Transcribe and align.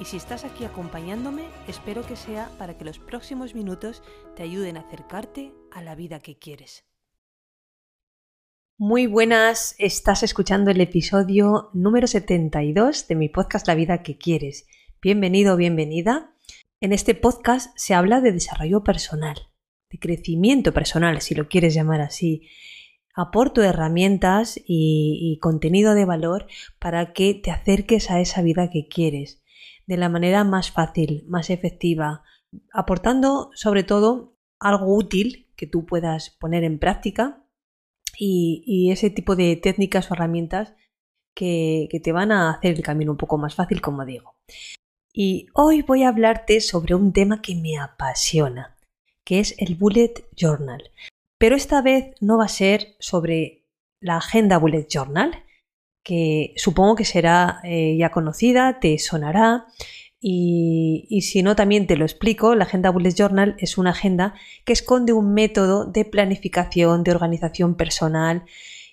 y 0.00 0.04
si 0.04 0.16
estás 0.16 0.44
aquí 0.44 0.64
acompañándome, 0.64 1.44
espero 1.66 2.06
que 2.06 2.14
sea 2.14 2.50
para 2.56 2.78
que 2.78 2.84
los 2.84 2.98
próximos 2.98 3.54
minutos 3.54 4.02
te 4.36 4.44
ayuden 4.44 4.76
a 4.76 4.80
acercarte 4.80 5.52
a 5.72 5.82
la 5.82 5.94
vida 5.96 6.20
que 6.20 6.38
quieres. 6.38 6.84
Muy 8.78 9.08
buenas, 9.08 9.74
estás 9.78 10.22
escuchando 10.22 10.70
el 10.70 10.80
episodio 10.80 11.70
número 11.74 12.06
72 12.06 13.08
de 13.08 13.14
mi 13.16 13.28
podcast 13.28 13.66
La 13.66 13.74
vida 13.74 14.04
que 14.04 14.16
quieres. 14.16 14.66
Bienvenido 15.02 15.54
o 15.54 15.56
bienvenida. 15.56 16.32
En 16.80 16.92
este 16.92 17.16
podcast 17.16 17.76
se 17.76 17.94
habla 17.94 18.20
de 18.20 18.30
desarrollo 18.30 18.84
personal, 18.84 19.48
de 19.90 19.98
crecimiento 19.98 20.72
personal, 20.72 21.20
si 21.22 21.34
lo 21.34 21.48
quieres 21.48 21.74
llamar 21.74 22.02
así. 22.02 22.48
Aporto 23.16 23.64
herramientas 23.64 24.58
y, 24.64 25.18
y 25.20 25.40
contenido 25.40 25.94
de 25.94 26.04
valor 26.04 26.46
para 26.78 27.12
que 27.12 27.34
te 27.34 27.50
acerques 27.50 28.12
a 28.12 28.20
esa 28.20 28.42
vida 28.42 28.70
que 28.70 28.86
quieres 28.86 29.42
de 29.88 29.96
la 29.96 30.10
manera 30.10 30.44
más 30.44 30.70
fácil, 30.70 31.24
más 31.28 31.48
efectiva, 31.48 32.22
aportando 32.72 33.50
sobre 33.54 33.84
todo 33.84 34.36
algo 34.60 34.94
útil 34.94 35.50
que 35.56 35.66
tú 35.66 35.86
puedas 35.86 36.30
poner 36.38 36.62
en 36.62 36.78
práctica 36.78 37.42
y, 38.18 38.90
ese 38.92 39.08
tipo 39.08 39.34
de 39.34 39.56
técnicas 39.56 40.10
o 40.10 40.14
herramientas 40.14 40.74
que, 41.34 41.88
te 42.02 42.12
van 42.12 42.32
a 42.32 42.50
hacer 42.50 42.76
el 42.76 42.82
camino 42.82 43.12
un 43.12 43.16
poco 43.16 43.38
más 43.38 43.54
fácil, 43.54 43.80
como 43.80 44.04
digo. 44.04 44.36
Y 45.12 45.46
hoy 45.54 45.80
voy 45.82 46.02
a 46.02 46.10
hablarte 46.10 46.60
sobre 46.60 46.94
un 46.94 47.14
tema 47.14 47.40
que 47.40 47.54
me 47.54 47.78
apasiona, 47.78 48.76
que 49.24 49.40
es 49.40 49.54
el 49.58 49.74
Bullet 49.74 50.28
Journal. 50.36 50.90
Pero 51.38 51.56
esta 51.56 51.80
vez 51.80 52.14
no 52.20 52.36
va 52.36 52.44
a 52.44 52.48
ser 52.48 52.94
sobre 52.98 53.64
la 54.00 54.18
agenda 54.18 54.58
Bullet 54.58 54.86
Journal, 54.86 55.44
que 56.08 56.54
supongo 56.56 56.96
que 56.96 57.04
será 57.04 57.60
eh, 57.64 57.94
ya 57.98 58.10
conocida, 58.10 58.80
te 58.80 58.98
sonará. 58.98 59.66
Y, 60.20 61.20
si 61.20 61.42
no, 61.42 61.54
también 61.54 61.86
te 61.86 61.98
lo 61.98 62.06
explico. 62.06 62.54
La 62.54 62.64
Agenda 62.64 62.88
Bullet 62.88 63.14
Journal 63.14 63.56
es 63.58 63.76
una 63.76 63.90
agenda 63.90 64.34
que 64.64 64.72
esconde 64.72 65.12
un 65.12 65.34
método 65.34 65.84
de 65.84 66.06
planificación, 66.06 67.04
de 67.04 67.10
organización 67.10 67.76
personal 67.76 68.44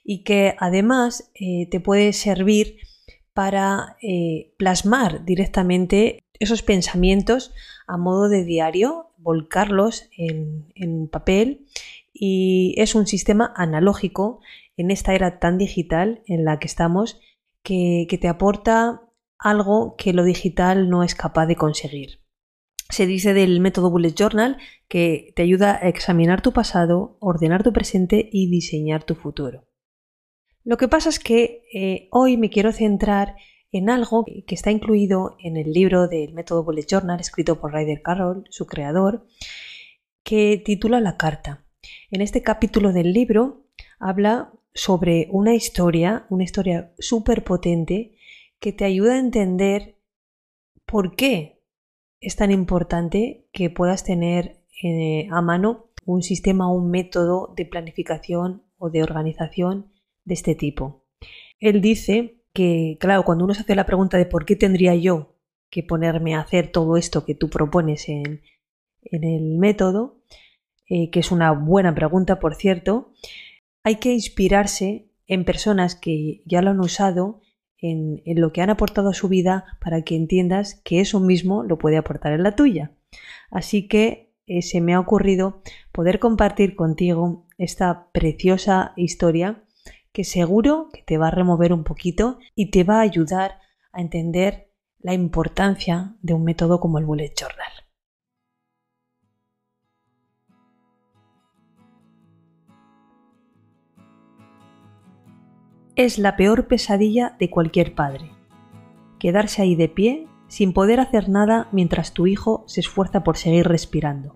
y 0.03 0.23
que 0.23 0.55
además 0.59 1.31
eh, 1.35 1.69
te 1.71 1.79
puede 1.79 2.11
servir 2.11 2.79
para 3.33 3.95
eh, 4.01 4.53
plasmar 4.57 5.23
directamente 5.23 6.25
esos 6.39 6.63
pensamientos 6.63 7.53
a 7.87 7.95
modo 7.95 8.27
de 8.27 8.43
diario, 8.43 9.11
volcarlos 9.17 10.09
en 10.17 11.07
papel 11.07 11.65
y 12.13 12.75
es 12.77 12.95
un 12.95 13.07
sistema 13.07 13.53
analógico 13.55 14.41
en 14.77 14.91
esta 14.91 15.13
era 15.13 15.39
tan 15.39 15.57
digital 15.57 16.21
en 16.27 16.45
la 16.45 16.59
que 16.59 16.67
estamos 16.67 17.19
que, 17.63 18.07
te 18.21 18.27
aporta 18.27 19.01
algo 19.37 19.95
que 19.97 20.13
lo 20.13 20.23
digital 20.23 20.89
no 20.89 21.03
es 21.03 21.15
capaz 21.15 21.47
de 21.47 21.55
conseguir. 21.55 22.21
Se 22.89 23.07
dice 23.07 23.33
del 23.33 23.59
método 23.59 23.89
Bullet 23.89 24.13
Journal 24.13 24.57
que 24.87 25.33
te 25.35 25.41
ayuda 25.41 25.79
a 25.81 25.89
examinar 25.89 26.41
tu 26.41 26.53
pasado, 26.53 27.17
ordenar 27.19 27.63
tu 27.63 27.73
presente 27.73 28.29
y 28.31 28.49
diseñar 28.49 29.03
tu 29.03 29.15
futuro. 29.15 29.67
Lo 30.63 30.77
que 30.77 30.87
pasa 30.87 31.09
es 31.09 31.19
que 31.19 31.63
eh, 31.73 32.07
hoy 32.11 32.37
me 32.37 32.49
quiero 32.49 32.71
centrar 32.71 33.35
en 33.71 33.89
algo 33.89 34.23
que 34.25 34.55
está 34.55 34.71
incluido 34.71 35.35
en 35.39 35.57
el 35.57 35.71
libro 35.73 36.07
del 36.07 36.33
método 36.33 36.63
Bullet 36.63 36.85
Journal 36.87 37.19
escrito 37.19 37.59
por 37.59 37.73
Ryder 37.73 38.01
Carroll, 38.01 38.45
su 38.49 38.67
creador, 38.67 39.27
que 40.23 40.61
titula 40.63 41.01
La 41.01 41.17
carta. 41.17 41.65
En 42.09 42.21
este 42.21 42.41
capítulo 42.41 42.93
del 42.93 43.13
libro 43.13 43.65
habla 43.99 44.53
sobre 44.75 45.29
una 45.31 45.55
historia, 45.55 46.27
una 46.29 46.43
historia 46.43 46.93
súper 46.99 47.43
potente 47.43 48.17
que 48.59 48.73
te 48.73 48.83
ayuda 48.83 49.15
a 49.15 49.19
entender 49.19 49.97
por 50.85 51.15
qué 51.15 51.63
es 52.19 52.35
tan 52.35 52.51
importante 52.51 53.47
que 53.53 53.69
puedas 53.69 54.03
tener 54.03 54.61
eh, 54.83 55.27
a 55.31 55.41
mano 55.41 55.87
un 56.05 56.21
sistema, 56.21 56.71
un 56.71 56.91
método 56.91 57.53
de 57.55 57.65
planificación 57.65 58.63
o 58.77 58.89
de 58.89 59.01
organización 59.01 59.91
de 60.25 60.33
este 60.33 60.55
tipo. 60.55 61.05
Él 61.59 61.81
dice 61.81 62.43
que, 62.53 62.97
claro, 62.99 63.23
cuando 63.23 63.45
uno 63.45 63.53
se 63.53 63.61
hace 63.61 63.75
la 63.75 63.85
pregunta 63.85 64.17
de 64.17 64.25
por 64.25 64.45
qué 64.45 64.55
tendría 64.55 64.93
yo 64.95 65.35
que 65.69 65.83
ponerme 65.83 66.35
a 66.35 66.41
hacer 66.41 66.71
todo 66.71 66.97
esto 66.97 67.25
que 67.25 67.35
tú 67.35 67.49
propones 67.49 68.09
en, 68.09 68.41
el 69.03 69.57
método, 69.57 70.21
eh, 70.89 71.09
que 71.11 71.19
es 71.19 71.31
una 71.31 71.51
buena 71.51 71.93
pregunta, 71.95 72.39
por 72.39 72.55
cierto, 72.55 73.13
hay 73.85 73.97
que 73.97 74.11
inspirarse 74.11 75.11
en 75.27 75.45
personas 75.45 75.95
que 75.95 76.41
ya 76.45 76.63
lo 76.63 76.71
han 76.71 76.79
usado, 76.79 77.41
en, 77.77 78.19
lo 78.25 78.51
que 78.51 78.61
han 78.61 78.71
aportado 78.71 79.09
a 79.09 79.13
su 79.13 79.29
vida, 79.29 79.65
para 79.79 80.01
que 80.01 80.15
entiendas 80.15 80.81
que 80.83 81.01
eso 81.01 81.19
mismo 81.19 81.63
lo 81.63 81.77
puede 81.77 81.97
aportar 81.97 82.33
en 82.33 82.41
la 82.41 82.55
tuya. 82.55 82.97
Así 83.51 83.87
que 83.87 84.33
eh, 84.47 84.63
se 84.63 84.81
me 84.81 84.95
ha 84.95 84.99
ocurrido 84.99 85.61
poder 85.91 86.17
compartir 86.17 86.75
contigo 86.75 87.45
esta 87.59 88.09
preciosa 88.11 88.93
historia 88.95 89.63
que 90.11 90.23
seguro 90.23 90.89
que 90.91 91.03
te 91.03 91.19
va 91.19 91.27
a 91.27 91.31
remover 91.31 91.71
un 91.71 91.83
poquito 91.83 92.39
y 92.55 92.71
te 92.71 92.83
va 92.83 92.97
a 92.97 93.01
ayudar 93.01 93.59
a 93.91 94.01
entender 94.01 94.71
la 94.97 95.13
importancia 95.13 96.15
de 96.23 96.33
un 96.33 96.43
método 96.43 96.79
como 96.79 96.97
el 96.97 97.05
bullet 97.05 97.33
journal. 97.39 97.84
Es 105.95 106.19
la 106.19 106.35
peor 106.35 106.67
pesadilla 106.67 107.35
de 107.39 107.49
cualquier 107.49 107.95
padre. 107.95 108.31
Quedarse 109.17 109.61
ahí 109.61 109.75
de 109.75 109.87
pie 109.87 110.27
sin 110.47 110.73
poder 110.73 110.99
hacer 110.99 111.29
nada 111.29 111.69
mientras 111.71 112.13
tu 112.13 112.27
hijo 112.27 112.63
se 112.67 112.81
esfuerza 112.81 113.23
por 113.23 113.37
seguir 113.37 113.67
respirando. 113.67 114.35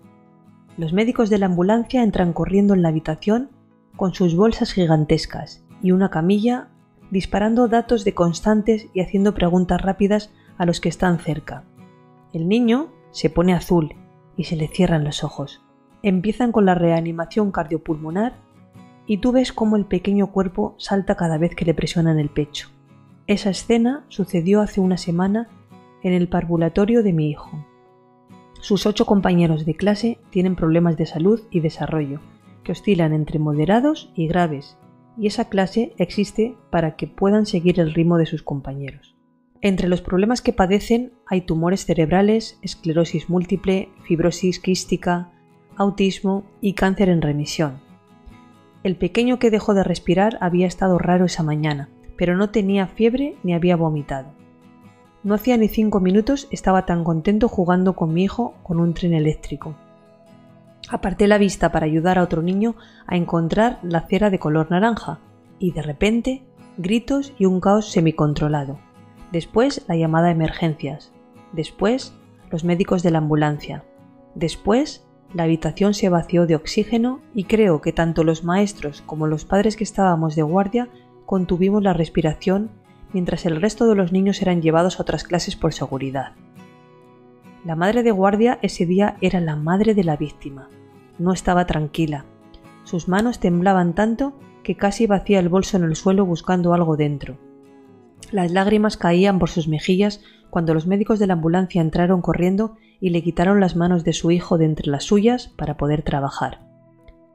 Los 0.78 0.92
médicos 0.92 1.28
de 1.28 1.38
la 1.38 1.46
ambulancia 1.46 2.02
entran 2.02 2.32
corriendo 2.32 2.72
en 2.72 2.82
la 2.82 2.88
habitación 2.88 3.50
con 3.96 4.14
sus 4.14 4.34
bolsas 4.34 4.72
gigantescas 4.72 5.62
y 5.82 5.92
una 5.92 6.10
camilla 6.10 6.68
disparando 7.10 7.68
datos 7.68 8.04
de 8.04 8.14
constantes 8.14 8.86
y 8.94 9.00
haciendo 9.00 9.34
preguntas 9.34 9.82
rápidas 9.82 10.30
a 10.56 10.64
los 10.64 10.80
que 10.80 10.88
están 10.88 11.18
cerca. 11.18 11.64
El 12.32 12.48
niño 12.48 12.88
se 13.10 13.28
pone 13.28 13.52
azul 13.52 13.94
y 14.36 14.44
se 14.44 14.56
le 14.56 14.68
cierran 14.68 15.04
los 15.04 15.24
ojos. 15.24 15.60
Empiezan 16.02 16.52
con 16.52 16.64
la 16.64 16.74
reanimación 16.74 17.52
cardiopulmonar 17.52 18.38
y 19.10 19.18
tú 19.18 19.32
ves 19.32 19.52
cómo 19.52 19.74
el 19.74 19.86
pequeño 19.86 20.28
cuerpo 20.28 20.76
salta 20.78 21.16
cada 21.16 21.36
vez 21.36 21.56
que 21.56 21.64
le 21.64 21.74
presionan 21.74 22.20
el 22.20 22.28
pecho. 22.28 22.68
Esa 23.26 23.50
escena 23.50 24.04
sucedió 24.06 24.60
hace 24.60 24.80
una 24.80 24.98
semana 24.98 25.48
en 26.04 26.12
el 26.12 26.28
parvulatorio 26.28 27.02
de 27.02 27.12
mi 27.12 27.28
hijo. 27.28 27.66
Sus 28.60 28.86
ocho 28.86 29.06
compañeros 29.06 29.66
de 29.66 29.74
clase 29.74 30.20
tienen 30.30 30.54
problemas 30.54 30.96
de 30.96 31.06
salud 31.06 31.40
y 31.50 31.58
desarrollo, 31.58 32.20
que 32.62 32.70
oscilan 32.70 33.12
entre 33.12 33.40
moderados 33.40 34.12
y 34.14 34.28
graves, 34.28 34.78
y 35.18 35.26
esa 35.26 35.48
clase 35.48 35.92
existe 35.98 36.54
para 36.70 36.94
que 36.94 37.08
puedan 37.08 37.46
seguir 37.46 37.80
el 37.80 37.92
ritmo 37.92 38.16
de 38.16 38.26
sus 38.26 38.44
compañeros. 38.44 39.16
Entre 39.60 39.88
los 39.88 40.02
problemas 40.02 40.40
que 40.40 40.52
padecen 40.52 41.14
hay 41.26 41.40
tumores 41.40 41.84
cerebrales, 41.84 42.60
esclerosis 42.62 43.28
múltiple, 43.28 43.88
fibrosis 44.04 44.60
quística, 44.60 45.32
autismo 45.76 46.44
y 46.60 46.74
cáncer 46.74 47.08
en 47.08 47.22
remisión, 47.22 47.89
el 48.82 48.96
pequeño 48.96 49.38
que 49.38 49.50
dejó 49.50 49.74
de 49.74 49.84
respirar 49.84 50.38
había 50.40 50.66
estado 50.66 50.98
raro 50.98 51.26
esa 51.26 51.42
mañana, 51.42 51.88
pero 52.16 52.36
no 52.36 52.50
tenía 52.50 52.86
fiebre 52.86 53.36
ni 53.42 53.54
había 53.54 53.76
vomitado. 53.76 54.28
No 55.22 55.34
hacía 55.34 55.56
ni 55.56 55.68
cinco 55.68 56.00
minutos 56.00 56.48
estaba 56.50 56.86
tan 56.86 57.04
contento 57.04 57.48
jugando 57.48 57.94
con 57.94 58.14
mi 58.14 58.24
hijo 58.24 58.54
con 58.62 58.80
un 58.80 58.94
tren 58.94 59.12
eléctrico. 59.12 59.74
Aparté 60.88 61.28
la 61.28 61.38
vista 61.38 61.70
para 61.72 61.86
ayudar 61.86 62.18
a 62.18 62.22
otro 62.22 62.42
niño 62.42 62.74
a 63.06 63.16
encontrar 63.16 63.78
la 63.82 64.00
cera 64.08 64.30
de 64.30 64.38
color 64.38 64.70
naranja, 64.70 65.18
y 65.58 65.72
de 65.72 65.82
repente 65.82 66.42
gritos 66.78 67.34
y 67.38 67.44
un 67.44 67.60
caos 67.60 67.92
semicontrolado. 67.92 68.78
Después 69.30 69.84
la 69.86 69.96
llamada 69.96 70.28
a 70.28 70.32
emergencias. 70.32 71.12
Después 71.52 72.14
los 72.50 72.64
médicos 72.64 73.02
de 73.02 73.10
la 73.10 73.18
ambulancia. 73.18 73.84
Después 74.34 75.06
la 75.32 75.44
habitación 75.44 75.94
se 75.94 76.08
vació 76.08 76.46
de 76.46 76.56
oxígeno 76.56 77.20
y 77.34 77.44
creo 77.44 77.80
que 77.80 77.92
tanto 77.92 78.24
los 78.24 78.42
maestros 78.42 79.02
como 79.06 79.26
los 79.26 79.44
padres 79.44 79.76
que 79.76 79.84
estábamos 79.84 80.34
de 80.34 80.42
guardia 80.42 80.88
contuvimos 81.24 81.82
la 81.82 81.92
respiración 81.92 82.70
mientras 83.12 83.46
el 83.46 83.60
resto 83.60 83.88
de 83.88 83.94
los 83.94 84.12
niños 84.12 84.42
eran 84.42 84.60
llevados 84.60 84.98
a 84.98 85.02
otras 85.02 85.24
clases 85.24 85.54
por 85.54 85.72
seguridad. 85.72 86.32
La 87.64 87.76
madre 87.76 88.02
de 88.02 88.10
guardia 88.10 88.58
ese 88.62 88.86
día 88.86 89.16
era 89.20 89.40
la 89.40 89.54
madre 89.54 89.94
de 89.94 90.04
la 90.04 90.16
víctima. 90.16 90.68
No 91.18 91.32
estaba 91.32 91.66
tranquila. 91.66 92.24
Sus 92.84 93.06
manos 93.06 93.38
temblaban 93.38 93.94
tanto 93.94 94.32
que 94.62 94.76
casi 94.76 95.06
vacía 95.06 95.38
el 95.38 95.48
bolso 95.48 95.76
en 95.76 95.84
el 95.84 95.94
suelo 95.94 96.24
buscando 96.24 96.72
algo 96.74 96.96
dentro. 96.96 97.36
Las 98.32 98.50
lágrimas 98.50 98.96
caían 98.96 99.38
por 99.38 99.50
sus 99.50 99.68
mejillas 99.68 100.22
cuando 100.50 100.74
los 100.74 100.86
médicos 100.86 101.18
de 101.18 101.26
la 101.26 101.34
ambulancia 101.34 101.80
entraron 101.80 102.20
corriendo 102.20 102.76
y 103.00 103.10
le 103.10 103.22
quitaron 103.22 103.60
las 103.60 103.76
manos 103.76 104.04
de 104.04 104.12
su 104.12 104.30
hijo 104.30 104.58
de 104.58 104.66
entre 104.66 104.90
las 104.90 105.04
suyas 105.04 105.48
para 105.56 105.76
poder 105.76 106.02
trabajar. 106.02 106.60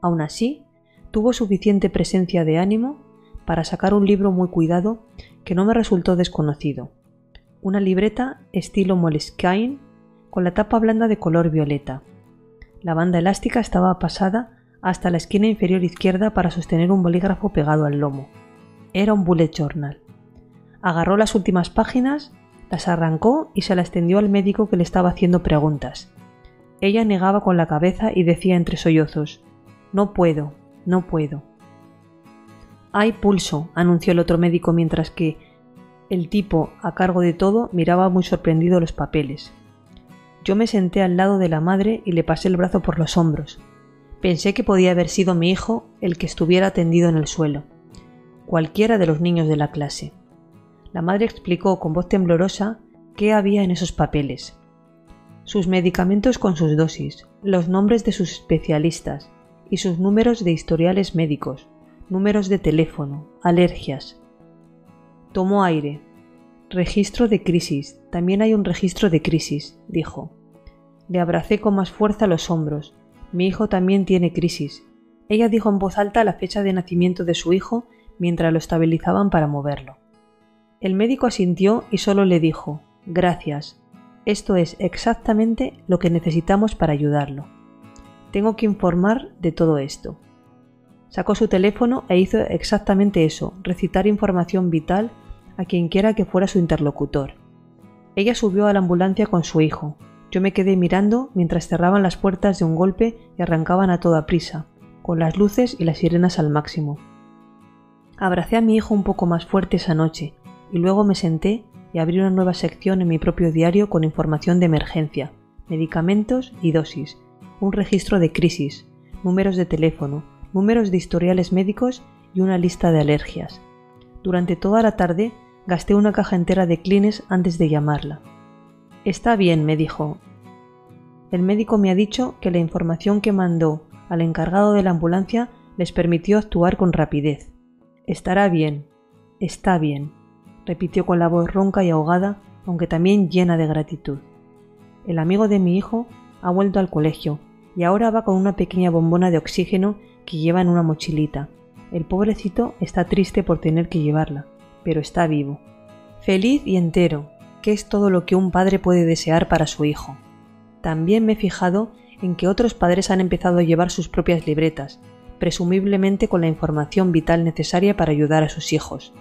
Aún 0.00 0.20
así, 0.20 0.62
tuvo 1.10 1.32
suficiente 1.32 1.90
presencia 1.90 2.44
de 2.44 2.58
ánimo 2.58 3.00
para 3.44 3.64
sacar 3.64 3.94
un 3.94 4.06
libro 4.06 4.30
muy 4.32 4.48
cuidado 4.48 5.06
que 5.44 5.54
no 5.54 5.64
me 5.64 5.74
resultó 5.74 6.16
desconocido. 6.16 6.92
Una 7.62 7.80
libreta 7.80 8.40
estilo 8.52 8.96
Moleskine 8.96 9.78
con 10.30 10.44
la 10.44 10.54
tapa 10.54 10.78
blanda 10.78 11.08
de 11.08 11.18
color 11.18 11.50
violeta. 11.50 12.02
La 12.82 12.94
banda 12.94 13.18
elástica 13.18 13.60
estaba 13.60 13.98
pasada 13.98 14.58
hasta 14.82 15.10
la 15.10 15.16
esquina 15.16 15.46
inferior 15.46 15.82
izquierda 15.82 16.34
para 16.34 16.50
sostener 16.50 16.92
un 16.92 17.02
bolígrafo 17.02 17.52
pegado 17.52 17.86
al 17.86 17.98
lomo. 17.98 18.28
Era 18.92 19.14
un 19.14 19.24
bullet 19.24 19.50
journal. 19.50 20.00
Agarró 20.82 21.16
las 21.16 21.34
últimas 21.34 21.70
páginas, 21.70 22.32
las 22.70 22.88
arrancó 22.88 23.50
y 23.54 23.62
se 23.62 23.74
las 23.74 23.86
extendió 23.86 24.18
al 24.18 24.28
médico 24.28 24.68
que 24.68 24.76
le 24.76 24.82
estaba 24.82 25.10
haciendo 25.10 25.42
preguntas. 25.42 26.12
Ella 26.80 27.04
negaba 27.04 27.42
con 27.42 27.56
la 27.56 27.66
cabeza 27.66 28.10
y 28.14 28.22
decía 28.22 28.56
entre 28.56 28.76
sollozos 28.76 29.42
No 29.92 30.12
puedo, 30.12 30.52
no 30.84 31.06
puedo. 31.06 31.42
Hay 32.92 33.12
pulso, 33.12 33.68
anunció 33.74 34.12
el 34.12 34.18
otro 34.18 34.38
médico 34.38 34.72
mientras 34.72 35.10
que 35.10 35.36
el 36.08 36.28
tipo, 36.28 36.70
a 36.82 36.94
cargo 36.94 37.20
de 37.20 37.32
todo, 37.32 37.68
miraba 37.72 38.08
muy 38.08 38.22
sorprendido 38.22 38.78
los 38.78 38.92
papeles. 38.92 39.52
Yo 40.44 40.54
me 40.54 40.68
senté 40.68 41.02
al 41.02 41.16
lado 41.16 41.38
de 41.38 41.48
la 41.48 41.60
madre 41.60 42.02
y 42.04 42.12
le 42.12 42.22
pasé 42.22 42.46
el 42.48 42.56
brazo 42.56 42.80
por 42.80 42.98
los 42.98 43.16
hombros. 43.16 43.60
Pensé 44.20 44.54
que 44.54 44.62
podía 44.62 44.92
haber 44.92 45.08
sido 45.08 45.34
mi 45.34 45.50
hijo 45.50 45.86
el 46.00 46.16
que 46.16 46.26
estuviera 46.26 46.70
tendido 46.70 47.08
en 47.08 47.16
el 47.16 47.26
suelo, 47.26 47.64
cualquiera 48.46 48.98
de 48.98 49.06
los 49.06 49.20
niños 49.20 49.48
de 49.48 49.56
la 49.56 49.72
clase. 49.72 50.12
La 50.96 51.02
madre 51.02 51.26
explicó 51.26 51.78
con 51.78 51.92
voz 51.92 52.08
temblorosa 52.08 52.78
qué 53.16 53.34
había 53.34 53.62
en 53.62 53.70
esos 53.70 53.92
papeles. 53.92 54.58
Sus 55.44 55.68
medicamentos 55.68 56.38
con 56.38 56.56
sus 56.56 56.74
dosis, 56.74 57.28
los 57.42 57.68
nombres 57.68 58.02
de 58.06 58.12
sus 58.12 58.32
especialistas 58.32 59.30
y 59.68 59.76
sus 59.76 59.98
números 59.98 60.42
de 60.42 60.52
historiales 60.52 61.14
médicos, 61.14 61.68
números 62.08 62.48
de 62.48 62.58
teléfono, 62.58 63.28
alergias. 63.42 64.18
Tomó 65.32 65.64
aire. 65.64 66.00
Registro 66.70 67.28
de 67.28 67.42
crisis. 67.42 68.00
También 68.10 68.40
hay 68.40 68.54
un 68.54 68.64
registro 68.64 69.10
de 69.10 69.20
crisis, 69.20 69.78
dijo. 69.88 70.32
Le 71.10 71.20
abracé 71.20 71.60
con 71.60 71.74
más 71.74 71.90
fuerza 71.90 72.26
los 72.26 72.48
hombros. 72.48 72.94
Mi 73.32 73.46
hijo 73.46 73.68
también 73.68 74.06
tiene 74.06 74.32
crisis. 74.32 74.82
Ella 75.28 75.50
dijo 75.50 75.68
en 75.68 75.78
voz 75.78 75.98
alta 75.98 76.24
la 76.24 76.38
fecha 76.38 76.62
de 76.62 76.72
nacimiento 76.72 77.26
de 77.26 77.34
su 77.34 77.52
hijo 77.52 77.86
mientras 78.18 78.50
lo 78.50 78.58
estabilizaban 78.58 79.28
para 79.28 79.46
moverlo. 79.46 79.98
El 80.86 80.94
médico 80.94 81.26
asintió 81.26 81.82
y 81.90 81.98
solo 81.98 82.24
le 82.24 82.38
dijo 82.38 82.80
Gracias. 83.06 83.82
Esto 84.24 84.54
es 84.54 84.76
exactamente 84.78 85.82
lo 85.88 85.98
que 85.98 86.10
necesitamos 86.10 86.76
para 86.76 86.92
ayudarlo. 86.92 87.48
Tengo 88.30 88.54
que 88.54 88.66
informar 88.66 89.30
de 89.40 89.50
todo 89.50 89.78
esto. 89.78 90.16
Sacó 91.08 91.34
su 91.34 91.48
teléfono 91.48 92.04
e 92.08 92.20
hizo 92.20 92.38
exactamente 92.38 93.24
eso, 93.24 93.54
recitar 93.64 94.06
información 94.06 94.70
vital 94.70 95.10
a 95.56 95.64
quien 95.64 95.88
quiera 95.88 96.14
que 96.14 96.24
fuera 96.24 96.46
su 96.46 96.60
interlocutor. 96.60 97.32
Ella 98.14 98.36
subió 98.36 98.68
a 98.68 98.72
la 98.72 98.78
ambulancia 98.78 99.26
con 99.26 99.42
su 99.42 99.60
hijo, 99.60 99.96
yo 100.30 100.40
me 100.40 100.52
quedé 100.52 100.76
mirando 100.76 101.30
mientras 101.34 101.66
cerraban 101.66 102.04
las 102.04 102.16
puertas 102.16 102.60
de 102.60 102.64
un 102.64 102.76
golpe 102.76 103.18
y 103.36 103.42
arrancaban 103.42 103.90
a 103.90 103.98
toda 103.98 104.24
prisa, 104.24 104.66
con 105.02 105.18
las 105.18 105.36
luces 105.36 105.74
y 105.80 105.84
las 105.84 105.98
sirenas 105.98 106.38
al 106.38 106.48
máximo. 106.48 106.96
Abracé 108.18 108.56
a 108.56 108.60
mi 108.60 108.76
hijo 108.76 108.94
un 108.94 109.02
poco 109.02 109.26
más 109.26 109.46
fuerte 109.46 109.78
esa 109.78 109.96
noche 109.96 110.32
y 110.72 110.78
luego 110.78 111.04
me 111.04 111.14
senté 111.14 111.64
y 111.92 111.98
abrí 111.98 112.18
una 112.18 112.30
nueva 112.30 112.54
sección 112.54 113.00
en 113.00 113.08
mi 113.08 113.18
propio 113.18 113.52
diario 113.52 113.88
con 113.88 114.04
información 114.04 114.60
de 114.60 114.66
emergencia, 114.66 115.32
medicamentos 115.68 116.52
y 116.62 116.72
dosis, 116.72 117.18
un 117.60 117.72
registro 117.72 118.18
de 118.18 118.32
crisis, 118.32 118.86
números 119.22 119.56
de 119.56 119.66
teléfono, 119.66 120.24
números 120.52 120.90
de 120.90 120.96
historiales 120.96 121.52
médicos 121.52 122.02
y 122.34 122.40
una 122.40 122.58
lista 122.58 122.92
de 122.92 123.00
alergias. 123.00 123.60
Durante 124.22 124.56
toda 124.56 124.82
la 124.82 124.96
tarde 124.96 125.32
gasté 125.66 125.94
una 125.94 126.12
caja 126.12 126.36
entera 126.36 126.66
de 126.66 126.80
clines 126.82 127.24
antes 127.28 127.58
de 127.58 127.68
llamarla. 127.68 128.20
Está 129.04 129.36
bien, 129.36 129.64
me 129.64 129.76
dijo. 129.76 130.18
El 131.30 131.42
médico 131.42 131.78
me 131.78 131.90
ha 131.90 131.94
dicho 131.94 132.36
que 132.40 132.50
la 132.50 132.58
información 132.58 133.20
que 133.20 133.32
mandó 133.32 133.86
al 134.08 134.20
encargado 134.20 134.72
de 134.72 134.82
la 134.82 134.90
ambulancia 134.90 135.48
les 135.76 135.92
permitió 135.92 136.38
actuar 136.38 136.76
con 136.76 136.92
rapidez. 136.92 137.52
Estará 138.06 138.48
bien, 138.48 138.86
está 139.40 139.78
bien, 139.78 140.12
repitió 140.66 141.06
con 141.06 141.18
la 141.18 141.28
voz 141.28 141.50
ronca 141.52 141.82
y 141.84 141.90
ahogada, 141.90 142.38
aunque 142.66 142.86
también 142.86 143.30
llena 143.30 143.56
de 143.56 143.66
gratitud. 143.66 144.18
El 145.06 145.18
amigo 145.18 145.48
de 145.48 145.58
mi 145.58 145.76
hijo 145.76 146.06
ha 146.42 146.50
vuelto 146.50 146.80
al 146.80 146.90
colegio 146.90 147.38
y 147.76 147.84
ahora 147.84 148.10
va 148.10 148.24
con 148.24 148.36
una 148.36 148.56
pequeña 148.56 148.90
bombona 148.90 149.30
de 149.30 149.38
oxígeno 149.38 149.96
que 150.24 150.38
lleva 150.38 150.60
en 150.60 150.68
una 150.68 150.82
mochilita. 150.82 151.48
El 151.92 152.04
pobrecito 152.04 152.74
está 152.80 153.04
triste 153.04 153.42
por 153.42 153.60
tener 153.60 153.88
que 153.88 154.00
llevarla, 154.00 154.46
pero 154.84 155.00
está 155.00 155.26
vivo. 155.26 155.60
Feliz 156.20 156.62
y 156.64 156.76
entero, 156.76 157.30
es 157.72 157.88
todo 157.88 158.10
lo 158.10 158.24
que 158.24 158.36
un 158.36 158.50
padre 158.50 158.78
puede 158.78 159.04
desear 159.04 159.48
para 159.48 159.66
su 159.66 159.84
hijo. 159.84 160.16
También 160.80 161.26
me 161.26 161.32
he 161.32 161.36
fijado 161.36 161.92
en 162.22 162.36
que 162.36 162.48
otros 162.48 162.74
padres 162.74 163.10
han 163.10 163.20
empezado 163.20 163.58
a 163.58 163.62
llevar 163.62 163.90
sus 163.90 164.08
propias 164.08 164.46
libretas, 164.46 165.00
presumiblemente 165.38 166.28
con 166.28 166.40
la 166.40 166.46
información 166.46 167.12
vital 167.12 167.44
necesaria 167.44 167.96
para 167.96 168.12
ayudar 168.12 168.42
a 168.42 168.48
sus 168.48 168.72
hijos. 168.72 169.12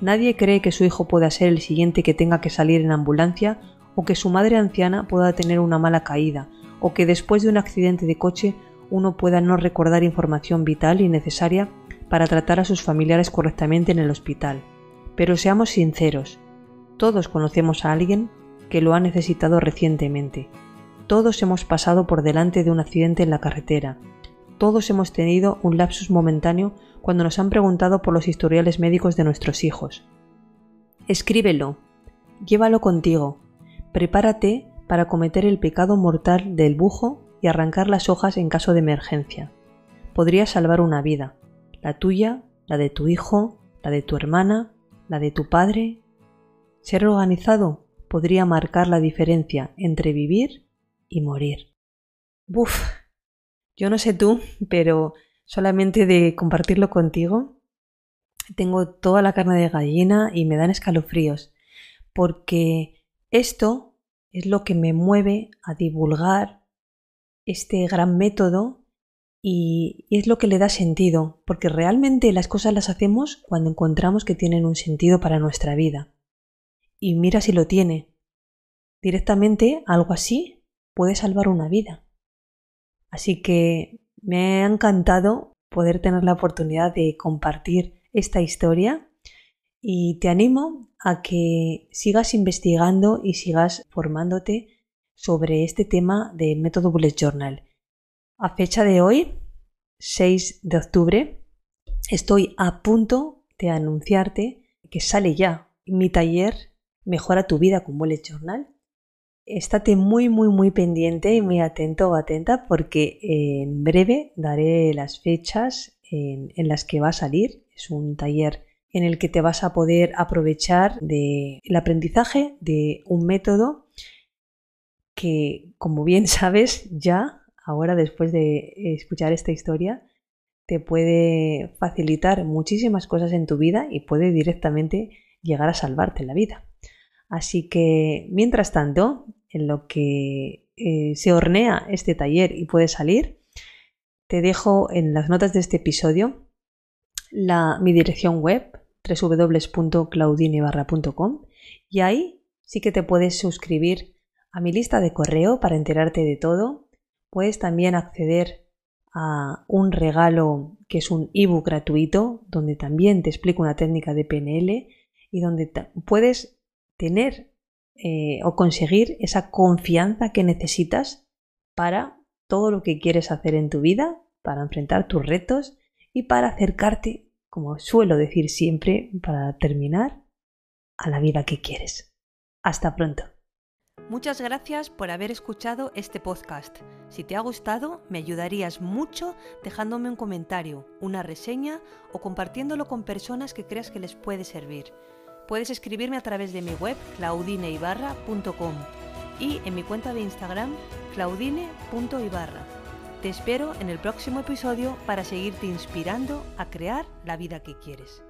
Nadie 0.00 0.36
cree 0.36 0.60
que 0.60 0.72
su 0.72 0.84
hijo 0.84 1.06
pueda 1.06 1.30
ser 1.30 1.48
el 1.48 1.60
siguiente 1.60 2.02
que 2.02 2.14
tenga 2.14 2.40
que 2.40 2.50
salir 2.50 2.80
en 2.82 2.92
ambulancia 2.92 3.58
o 3.94 4.04
que 4.04 4.14
su 4.14 4.28
madre 4.28 4.56
anciana 4.56 5.08
pueda 5.08 5.32
tener 5.32 5.58
una 5.58 5.78
mala 5.78 6.04
caída 6.04 6.48
o 6.80 6.92
que 6.92 7.06
después 7.06 7.42
de 7.42 7.48
un 7.48 7.56
accidente 7.56 8.06
de 8.06 8.18
coche 8.18 8.54
uno 8.90 9.16
pueda 9.16 9.40
no 9.40 9.56
recordar 9.56 10.04
información 10.04 10.64
vital 10.64 11.00
y 11.00 11.08
necesaria 11.08 11.68
para 12.08 12.26
tratar 12.26 12.60
a 12.60 12.64
sus 12.64 12.82
familiares 12.82 13.30
correctamente 13.30 13.92
en 13.92 13.98
el 13.98 14.10
hospital. 14.10 14.62
Pero 15.16 15.36
seamos 15.36 15.70
sinceros, 15.70 16.38
todos 16.96 17.28
conocemos 17.28 17.84
a 17.84 17.92
alguien 17.92 18.30
que 18.68 18.80
lo 18.80 18.94
ha 18.94 19.00
necesitado 19.00 19.60
recientemente. 19.60 20.48
Todos 21.06 21.40
hemos 21.42 21.64
pasado 21.64 22.06
por 22.06 22.22
delante 22.22 22.64
de 22.64 22.70
un 22.70 22.80
accidente 22.80 23.22
en 23.22 23.30
la 23.30 23.38
carretera. 23.38 23.98
Todos 24.58 24.88
hemos 24.90 25.12
tenido 25.12 25.58
un 25.62 25.76
lapsus 25.76 26.10
momentáneo 26.10 26.74
cuando 27.02 27.24
nos 27.24 27.38
han 27.38 27.50
preguntado 27.50 28.00
por 28.00 28.14
los 28.14 28.26
historiales 28.26 28.80
médicos 28.80 29.16
de 29.16 29.24
nuestros 29.24 29.64
hijos. 29.64 30.04
Escríbelo, 31.08 31.76
llévalo 32.44 32.80
contigo, 32.80 33.38
prepárate 33.92 34.66
para 34.88 35.08
cometer 35.08 35.44
el 35.44 35.58
pecado 35.58 35.96
mortal 35.96 36.56
del 36.56 36.74
bujo 36.74 37.22
y 37.40 37.48
arrancar 37.48 37.88
las 37.88 38.08
hojas 38.08 38.36
en 38.36 38.48
caso 38.48 38.72
de 38.72 38.80
emergencia. 38.80 39.52
Podría 40.14 40.46
salvar 40.46 40.80
una 40.80 41.02
vida, 41.02 41.36
la 41.82 41.98
tuya, 41.98 42.42
la 42.66 42.78
de 42.78 42.90
tu 42.90 43.08
hijo, 43.08 43.58
la 43.82 43.90
de 43.90 44.02
tu 44.02 44.16
hermana, 44.16 44.72
la 45.08 45.20
de 45.20 45.30
tu 45.30 45.48
padre, 45.48 46.02
ser 46.80 47.06
organizado 47.06 47.84
podría 48.08 48.44
marcar 48.46 48.88
la 48.88 49.00
diferencia 49.00 49.72
entre 49.76 50.12
vivir 50.12 50.66
y 51.08 51.20
morir. 51.20 51.72
Buf, 52.46 52.80
yo 53.76 53.90
no 53.90 53.98
sé 53.98 54.14
tú, 54.14 54.40
pero 54.68 55.14
solamente 55.44 56.06
de 56.06 56.34
compartirlo 56.34 56.90
contigo, 56.90 57.60
tengo 58.54 58.88
toda 58.88 59.22
la 59.22 59.32
carne 59.32 59.56
de 59.60 59.68
gallina 59.68 60.30
y 60.32 60.44
me 60.44 60.56
dan 60.56 60.70
escalofríos, 60.70 61.52
porque 62.14 63.02
esto 63.30 63.94
es 64.30 64.46
lo 64.46 64.64
que 64.64 64.74
me 64.74 64.92
mueve 64.92 65.50
a 65.62 65.74
divulgar 65.74 66.62
este 67.44 67.86
gran 67.86 68.18
método 68.18 68.84
y, 69.42 70.06
es 70.10 70.26
lo 70.26 70.38
que 70.38 70.46
le 70.46 70.58
da 70.58 70.68
sentido, 70.68 71.42
porque 71.46 71.68
realmente 71.68 72.32
las 72.32 72.48
cosas 72.48 72.74
las 72.74 72.88
hacemos 72.88 73.36
cuando 73.46 73.70
encontramos 73.70 74.24
que 74.24 74.34
tienen 74.34 74.66
un 74.66 74.74
sentido 74.74 75.20
para 75.20 75.38
nuestra 75.38 75.74
vida 75.74 76.12
y 76.98 77.14
mira 77.14 77.40
si 77.40 77.52
lo 77.52 77.66
tiene. 77.66 78.08
Directamente 79.02 79.82
algo 79.86 80.12
así 80.12 80.64
puede 80.94 81.14
salvar 81.14 81.48
una 81.48 81.68
vida. 81.68 82.05
Así 83.10 83.42
que 83.42 84.00
me 84.22 84.62
ha 84.62 84.66
encantado 84.66 85.52
poder 85.68 86.00
tener 86.00 86.24
la 86.24 86.32
oportunidad 86.32 86.94
de 86.94 87.16
compartir 87.18 88.00
esta 88.12 88.40
historia 88.40 89.08
y 89.80 90.18
te 90.20 90.28
animo 90.28 90.90
a 90.98 91.22
que 91.22 91.88
sigas 91.92 92.34
investigando 92.34 93.20
y 93.22 93.34
sigas 93.34 93.84
formándote 93.88 94.68
sobre 95.14 95.64
este 95.64 95.84
tema 95.84 96.32
del 96.34 96.60
método 96.60 96.90
Bullet 96.90 97.14
Journal. 97.14 97.62
A 98.38 98.54
fecha 98.56 98.84
de 98.84 99.00
hoy, 99.00 99.38
6 99.98 100.60
de 100.62 100.76
octubre, 100.76 101.44
estoy 102.10 102.54
a 102.58 102.82
punto 102.82 103.44
de 103.58 103.70
anunciarte 103.70 104.62
que 104.90 105.00
sale 105.00 105.34
ya 105.34 105.70
mi 105.86 106.10
taller 106.10 106.54
Mejora 107.04 107.46
tu 107.46 107.58
vida 107.58 107.84
con 107.84 107.98
Bullet 107.98 108.20
Journal. 108.20 108.66
Estate 109.46 109.94
muy, 109.96 110.28
muy, 110.28 110.48
muy 110.48 110.72
pendiente 110.72 111.34
y 111.34 111.40
muy 111.40 111.60
atento 111.60 112.10
o 112.10 112.16
atenta 112.16 112.66
porque 112.66 113.18
en 113.22 113.84
breve 113.84 114.32
daré 114.36 114.92
las 114.92 115.20
fechas 115.22 115.98
en, 116.10 116.50
las 116.68 116.84
que 116.84 117.00
va 117.00 117.08
a 117.08 117.12
salir. 117.12 117.64
Es 117.74 117.90
un 117.90 118.16
taller 118.16 118.64
en 118.92 119.04
el 119.04 119.18
que 119.18 119.28
te 119.28 119.40
vas 119.40 119.62
a 119.62 119.72
poder 119.72 120.12
aprovechar 120.16 120.98
del 121.00 121.76
aprendizaje 121.76 122.56
de 122.60 123.02
un 123.06 123.24
método 123.24 123.86
que, 125.14 125.72
como 125.78 126.04
bien 126.04 126.26
sabes, 126.26 126.88
ya, 126.90 127.42
ahora 127.64 127.94
después 127.94 128.32
de 128.32 128.72
escuchar 128.76 129.32
esta 129.32 129.52
historia, 129.52 130.02
te 130.66 130.80
puede 130.80 131.74
facilitar 131.78 132.44
muchísimas 132.44 133.06
cosas 133.06 133.32
en 133.32 133.46
tu 133.46 133.56
vida 133.56 133.86
y 133.88 134.00
puede 134.00 134.32
directamente 134.32 135.10
llegar 135.40 135.68
a 135.68 135.74
salvarte 135.74 136.24
la 136.24 136.34
vida. 136.34 136.65
Así 137.28 137.68
que, 137.68 138.28
mientras 138.30 138.72
tanto, 138.72 139.26
en 139.50 139.66
lo 139.66 139.86
que 139.86 140.68
eh, 140.76 141.14
se 141.16 141.32
hornea 141.32 141.86
este 141.90 142.14
taller 142.14 142.52
y 142.52 142.66
puede 142.66 142.86
salir, 142.88 143.40
te 144.26 144.42
dejo 144.42 144.90
en 144.92 145.14
las 145.14 145.28
notas 145.28 145.52
de 145.52 145.60
este 145.60 145.76
episodio 145.78 146.46
la, 147.30 147.78
mi 147.80 147.92
dirección 147.92 148.40
web 148.40 148.72
www.claudinebarra.com 149.08 151.42
y 151.88 152.00
ahí 152.00 152.42
sí 152.62 152.80
que 152.80 152.90
te 152.92 153.02
puedes 153.02 153.38
suscribir 153.38 154.14
a 154.50 154.60
mi 154.60 154.72
lista 154.72 155.00
de 155.00 155.12
correo 155.12 155.60
para 155.60 155.76
enterarte 155.76 156.22
de 156.22 156.36
todo. 156.36 156.88
Puedes 157.30 157.58
también 157.58 157.94
acceder 157.94 158.66
a 159.14 159.64
un 159.68 159.92
regalo 159.92 160.76
que 160.88 160.98
es 160.98 161.10
un 161.10 161.30
ebook 161.34 161.66
gratuito 161.66 162.44
donde 162.48 162.76
también 162.76 163.22
te 163.22 163.30
explico 163.30 163.62
una 163.62 163.76
técnica 163.76 164.14
de 164.14 164.24
PNL 164.24 164.88
y 165.30 165.40
donde 165.40 165.70
puedes 166.04 166.55
tener 166.96 167.52
eh, 167.94 168.40
o 168.44 168.54
conseguir 168.56 169.16
esa 169.20 169.50
confianza 169.50 170.32
que 170.32 170.44
necesitas 170.44 171.26
para 171.74 172.20
todo 172.48 172.70
lo 172.70 172.82
que 172.82 172.98
quieres 172.98 173.30
hacer 173.30 173.54
en 173.54 173.70
tu 173.70 173.80
vida, 173.80 174.22
para 174.42 174.62
enfrentar 174.62 175.08
tus 175.08 175.24
retos 175.24 175.76
y 176.12 176.24
para 176.24 176.48
acercarte, 176.48 177.30
como 177.48 177.78
suelo 177.78 178.16
decir 178.16 178.50
siempre, 178.50 179.10
para 179.22 179.56
terminar, 179.58 180.22
a 180.98 181.10
la 181.10 181.20
vida 181.20 181.44
que 181.44 181.60
quieres. 181.60 182.14
Hasta 182.62 182.96
pronto. 182.96 183.24
Muchas 184.08 184.40
gracias 184.40 184.88
por 184.88 185.10
haber 185.10 185.30
escuchado 185.30 185.90
este 185.94 186.20
podcast. 186.20 186.78
Si 187.08 187.24
te 187.24 187.34
ha 187.34 187.40
gustado, 187.40 188.02
me 188.08 188.18
ayudarías 188.18 188.80
mucho 188.80 189.34
dejándome 189.64 190.08
un 190.08 190.16
comentario, 190.16 190.86
una 191.00 191.22
reseña 191.22 191.80
o 192.12 192.20
compartiéndolo 192.20 192.86
con 192.86 193.02
personas 193.02 193.52
que 193.52 193.66
creas 193.66 193.90
que 193.90 193.98
les 193.98 194.14
puede 194.14 194.44
servir. 194.44 194.92
Puedes 195.48 195.70
escribirme 195.70 196.16
a 196.16 196.22
través 196.22 196.52
de 196.52 196.62
mi 196.62 196.72
web 196.74 196.96
claudineibarra.com 197.16 198.74
y 199.38 199.60
en 199.64 199.74
mi 199.74 199.82
cuenta 199.82 200.12
de 200.12 200.20
Instagram 200.20 200.74
claudine.ibarra. 201.14 202.66
Te 203.22 203.28
espero 203.28 203.74
en 203.80 203.90
el 203.90 203.98
próximo 203.98 204.40
episodio 204.40 204.96
para 205.06 205.24
seguirte 205.24 205.66
inspirando 205.66 206.44
a 206.58 206.66
crear 206.66 207.06
la 207.24 207.36
vida 207.36 207.60
que 207.60 207.76
quieres. 207.78 208.22